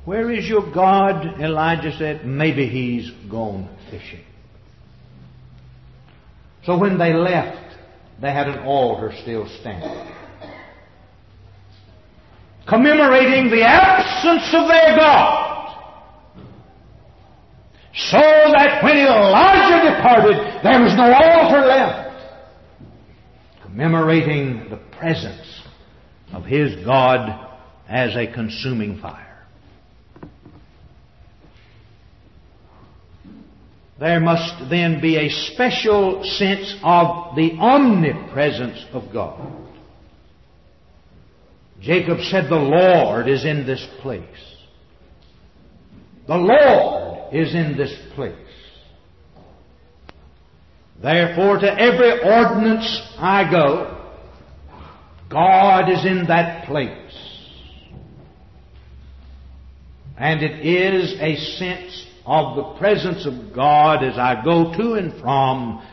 [0.05, 1.39] Where is your God?
[1.39, 4.23] Elijah said, Maybe he's gone fishing.
[6.65, 7.75] So when they left,
[8.21, 10.15] they had an altar still standing.
[12.72, 15.76] Commemorating the absence of their God.
[17.93, 22.39] So that when Elijah departed, there was no altar left.
[23.63, 25.61] Commemorating the presence
[26.32, 27.49] of his God
[27.89, 29.32] as a consuming fire.
[34.01, 39.39] there must then be a special sense of the omnipresence of God.
[41.82, 44.23] Jacob said, The Lord is in this place.
[46.27, 48.36] The Lord is in this place.
[51.01, 53.97] Therefore, to every ordinance I go,
[55.29, 56.97] God is in that place.
[60.17, 65.19] And it is a sense of the presence of God as I go to and
[65.19, 65.84] from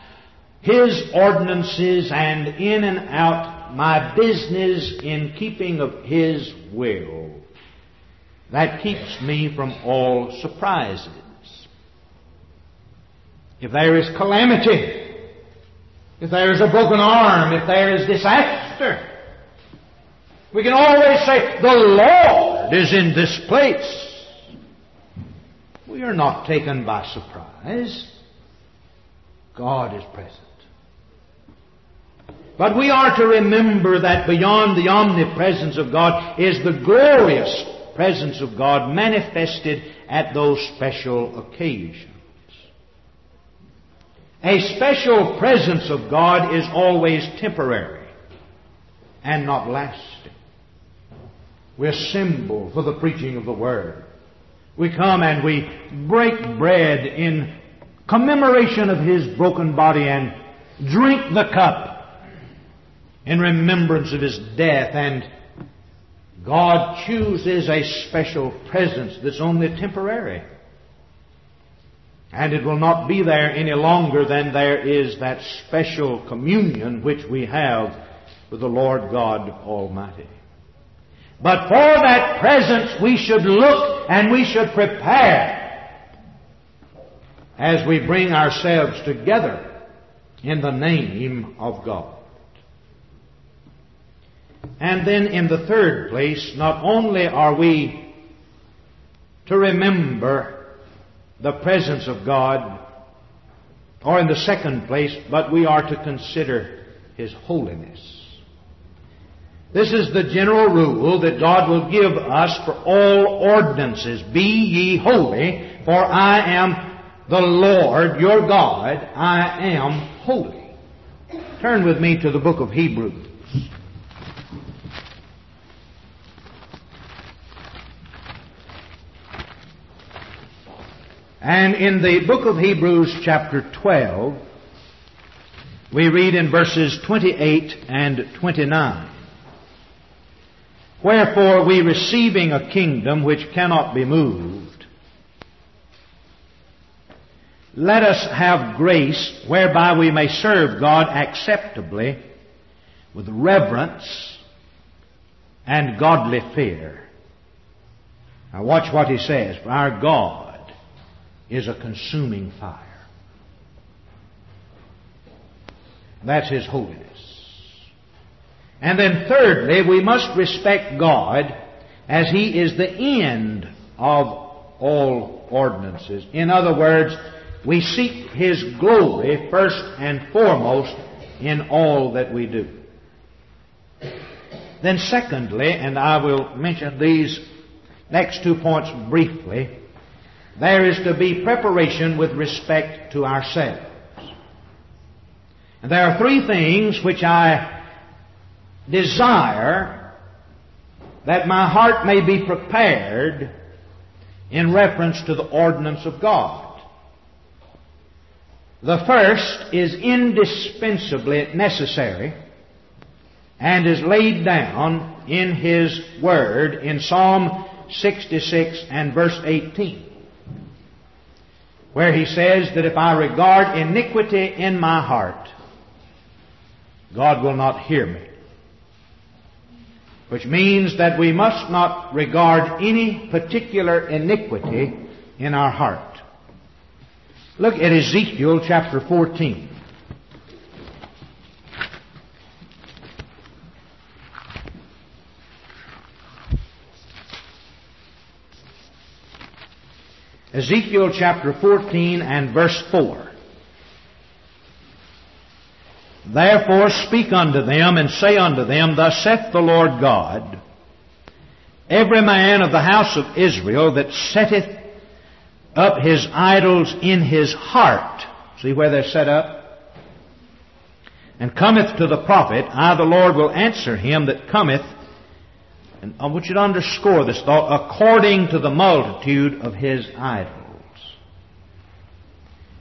[0.61, 7.31] His ordinances and in and out my business in keeping of His will.
[8.51, 11.09] That keeps me from all surprises.
[13.61, 15.09] If there is calamity,
[16.21, 19.05] if there is a broken arm, if there is disaster,
[20.53, 24.05] we can always say, the Lord is in this place.
[25.87, 28.11] We are not taken by surprise.
[29.55, 30.48] God is present.
[32.59, 37.63] But we are to remember that beyond the omnipresence of God is the glorious
[37.95, 42.11] presence of God manifested at those special occasions.
[44.43, 48.05] A special presence of God is always temporary
[49.23, 50.33] and not lasting.
[51.77, 54.03] We assemble for the preaching of the Word.
[54.77, 55.65] We come and we
[56.09, 57.57] break bread in
[58.09, 60.33] commemoration of His broken body and
[60.91, 61.98] drink the cup
[63.29, 65.23] in remembrance of His death and
[66.43, 70.41] God chooses a special presence that's only temporary.
[72.31, 77.23] And it will not be there any longer than there is that special communion which
[77.29, 77.95] we have
[78.49, 80.27] with the Lord God Almighty.
[81.41, 85.57] But for that presence we should look and we should prepare
[87.59, 89.83] as we bring ourselves together
[90.43, 92.18] in the name of God.
[94.79, 98.13] And then in the third place, not only are we
[99.47, 100.75] to remember
[101.41, 102.79] the presence of God,
[104.03, 106.85] or in the second place, but we are to consider
[107.17, 107.99] His holiness.
[109.73, 114.21] This is the general rule that God will give us for all ordinances.
[114.33, 116.99] Be ye holy, for I am
[117.29, 118.97] the Lord your God.
[119.15, 119.91] I am
[120.23, 120.75] holy.
[121.61, 123.27] Turn with me to the book of Hebrews.
[131.41, 134.37] And in the book of Hebrews, chapter 12,
[135.93, 139.15] we read in verses 28 and 29.
[141.01, 144.85] Wherefore we receiving a kingdom which cannot be moved,
[147.73, 152.21] let us have grace whereby we may serve God acceptably
[153.15, 154.37] with reverence
[155.65, 157.01] and godly fear.
[158.51, 159.55] Now watch what he says.
[159.63, 160.48] For our God
[161.49, 162.85] is a consuming fire.
[166.25, 167.05] That's His holiness.
[168.81, 171.45] And then thirdly, we must respect God
[172.07, 174.27] as He is the end of
[174.79, 176.25] all ordinances.
[176.33, 177.15] In other words,
[177.65, 180.95] we seek His glory first and foremost
[181.41, 182.67] in all that we do.
[184.81, 187.39] Then secondly, and I will mention these
[188.09, 189.77] next two points briefly,
[190.59, 193.85] there is to be preparation with respect to ourselves.
[195.81, 197.85] And there are three things which I
[198.91, 200.13] desire
[201.25, 203.51] that my heart may be prepared
[204.51, 206.81] in reference to the ordinance of God.
[208.81, 212.33] The first is indispensably necessary
[213.59, 220.08] and is laid down in His Word in Psalm 66 and verse 18
[221.99, 225.49] where he says that if I regard iniquity in my heart,
[227.13, 228.25] God will not hear me.
[230.29, 234.93] Which means that we must not regard any particular iniquity
[235.39, 236.21] in our heart.
[237.57, 239.68] Look at Ezekiel chapter 14.
[250.53, 253.29] Ezekiel chapter 14 and verse 4.
[256.33, 260.59] Therefore speak unto them and say unto them, Thus saith the Lord God,
[261.89, 264.77] Every man of the house of Israel that setteth
[265.75, 268.21] up his idols in his heart.
[268.61, 269.57] See where they're set up?
[271.39, 274.81] And cometh to the prophet, I the Lord will answer him that cometh,
[276.01, 280.55] and I want you to underscore this thought, according to the multitude of his idols.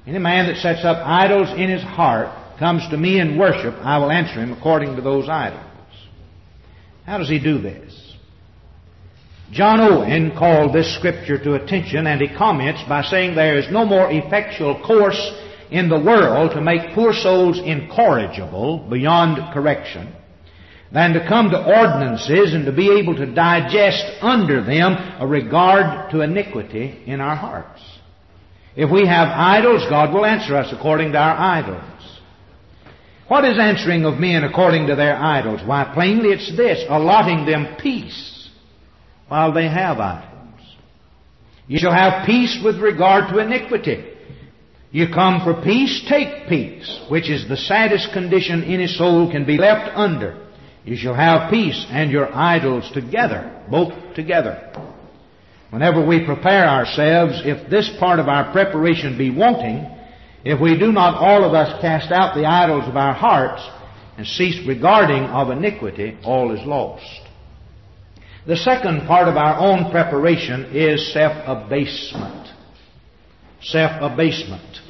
[0.07, 3.99] Any man that sets up idols in his heart comes to me in worship, I
[3.99, 5.65] will answer him according to those idols.
[7.05, 7.95] How does he do this?
[9.51, 13.85] John Owen called this scripture to attention and he comments by saying there is no
[13.85, 15.33] more effectual course
[15.71, 20.15] in the world to make poor souls incorrigible beyond correction
[20.93, 26.11] than to come to ordinances and to be able to digest under them a regard
[26.11, 27.81] to iniquity in our hearts.
[28.75, 32.21] If we have idols, God will answer us according to our idols.
[33.27, 35.61] What is answering of men according to their idols?
[35.65, 38.49] Why, plainly it's this, allotting them peace
[39.29, 40.29] while they have idols.
[41.67, 44.07] You shall have peace with regard to iniquity.
[44.91, 49.59] You come for peace, take peace, which is the saddest condition any soul can be
[49.59, 50.48] left under.
[50.89, 54.73] You shall have peace and your idols together, both together.
[55.69, 59.87] Whenever we prepare ourselves, if this part of our preparation be wanting,
[60.47, 63.63] if we do not all of us cast out the idols of our hearts
[64.17, 67.21] and cease regarding of iniquity, all is lost.
[68.47, 72.49] The second part of our own preparation is self-abasement.
[73.61, 74.81] Self-abasement.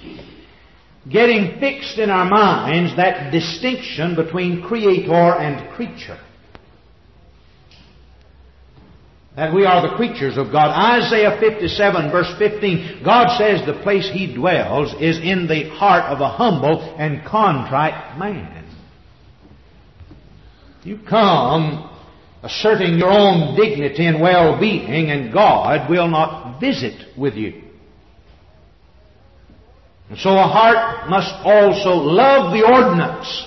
[1.11, 6.19] Getting fixed in our minds that distinction between creator and creature.
[9.37, 10.71] That we are the creatures of God.
[10.71, 16.21] Isaiah 57 verse 15, God says the place He dwells is in the heart of
[16.21, 18.69] a humble and contrite man.
[20.83, 21.89] You come
[22.43, 27.68] asserting your own dignity and well-being and God will not visit with you.
[30.11, 33.47] And so a heart must also love the ordinance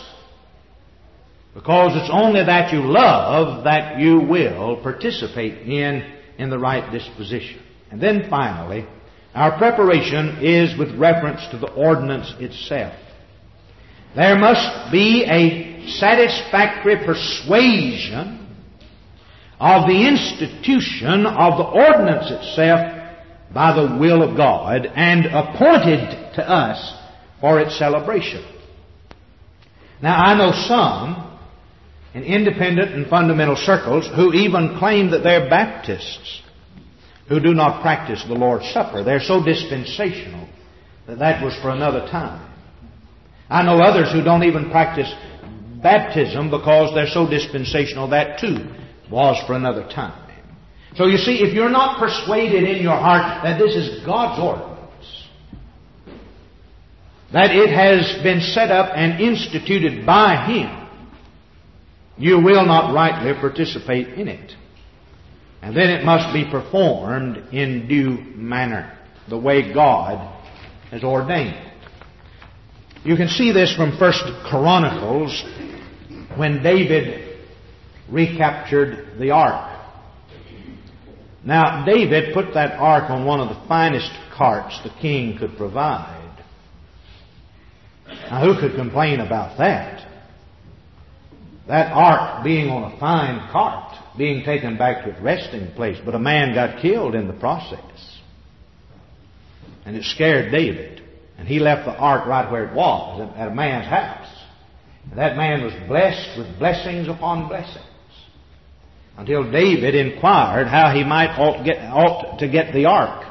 [1.53, 7.61] because it's only that you love that you will participate in, in the right disposition.
[7.89, 8.87] And then finally,
[9.33, 12.93] our preparation is with reference to the ordinance itself.
[14.15, 18.37] There must be a satisfactory persuasion
[19.59, 23.13] of the institution of the ordinance itself
[23.53, 26.93] by the will of God and appointed to us
[27.39, 28.45] for its celebration.
[30.01, 31.39] Now I know some
[32.13, 36.41] in independent and fundamental circles who even claim that they're Baptists
[37.29, 39.03] who do not practice the Lord's Supper.
[39.03, 40.49] They're so dispensational
[41.07, 42.47] that that was for another time.
[43.49, 45.13] I know others who don't even practice
[45.81, 48.57] baptism because they're so dispensational that too
[49.09, 50.17] was for another time.
[50.95, 54.70] So you see, if you're not persuaded in your heart that this is God's ordinance,
[57.33, 60.87] that it has been set up and instituted by Him,
[62.17, 64.53] you will not rightly participate in it.
[65.61, 68.97] And then it must be performed in due manner,
[69.29, 70.43] the way God
[70.89, 71.71] has ordained.
[73.03, 75.43] You can see this from First Chronicles
[76.35, 77.39] when David
[78.09, 79.79] recaptured the ark.
[81.43, 86.20] Now, David put that ark on one of the finest carts the king could provide.
[88.29, 90.01] Now, who could complain about that?
[91.71, 96.13] that ark being on a fine cart, being taken back to its resting place, but
[96.13, 98.19] a man got killed in the process.
[99.85, 101.01] And it scared David.
[101.37, 104.27] And he left the ark right where it was, at a man's house.
[105.09, 107.85] And that man was blessed with blessings upon blessings.
[109.17, 113.25] Until David inquired how he might ought, get, ought to get the ark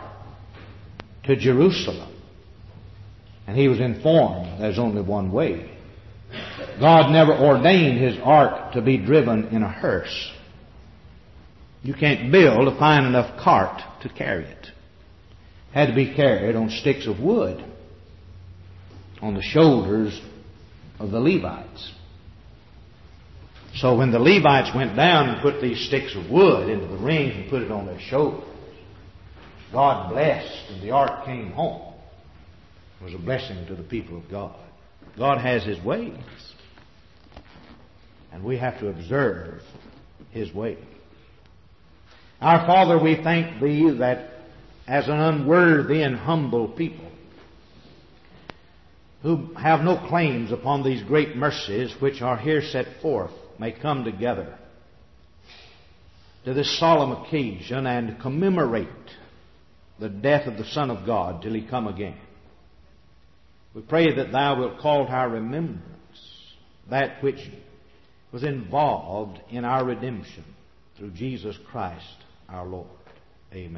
[1.24, 2.09] to Jerusalem.
[3.51, 5.76] And he was informed there's only one way.
[6.78, 10.30] God never ordained His ark to be driven in a hearse.
[11.82, 14.68] You can't build a fine enough cart to carry it.
[15.72, 17.64] Had to be carried on sticks of wood
[19.20, 20.20] on the shoulders
[21.01, 21.92] of the Levites.
[23.74, 27.34] So when the Levites went down and put these sticks of wood into the rings
[27.34, 28.44] and put it on their shoulders,
[29.72, 31.89] God blessed and the ark came home.
[33.03, 34.57] Was a blessing to the people of God.
[35.16, 36.18] God has His ways.
[38.32, 39.62] And we have to observe
[40.30, 40.84] His ways.
[42.40, 44.30] Our Father, we thank Thee that
[44.86, 47.11] as an unworthy and humble people,
[49.22, 54.05] who have no claims upon these great mercies which are here set forth, may come
[54.05, 54.57] together
[56.44, 58.88] to this solemn occasion and commemorate
[59.98, 62.16] the death of the Son of God till he come again.
[63.75, 65.85] We pray that thou wilt call to our remembrance
[66.91, 67.39] that which
[68.33, 70.45] was involved in our redemption
[70.97, 72.16] through Jesus Christ
[72.49, 72.89] our Lord.
[73.53, 73.77] Amen.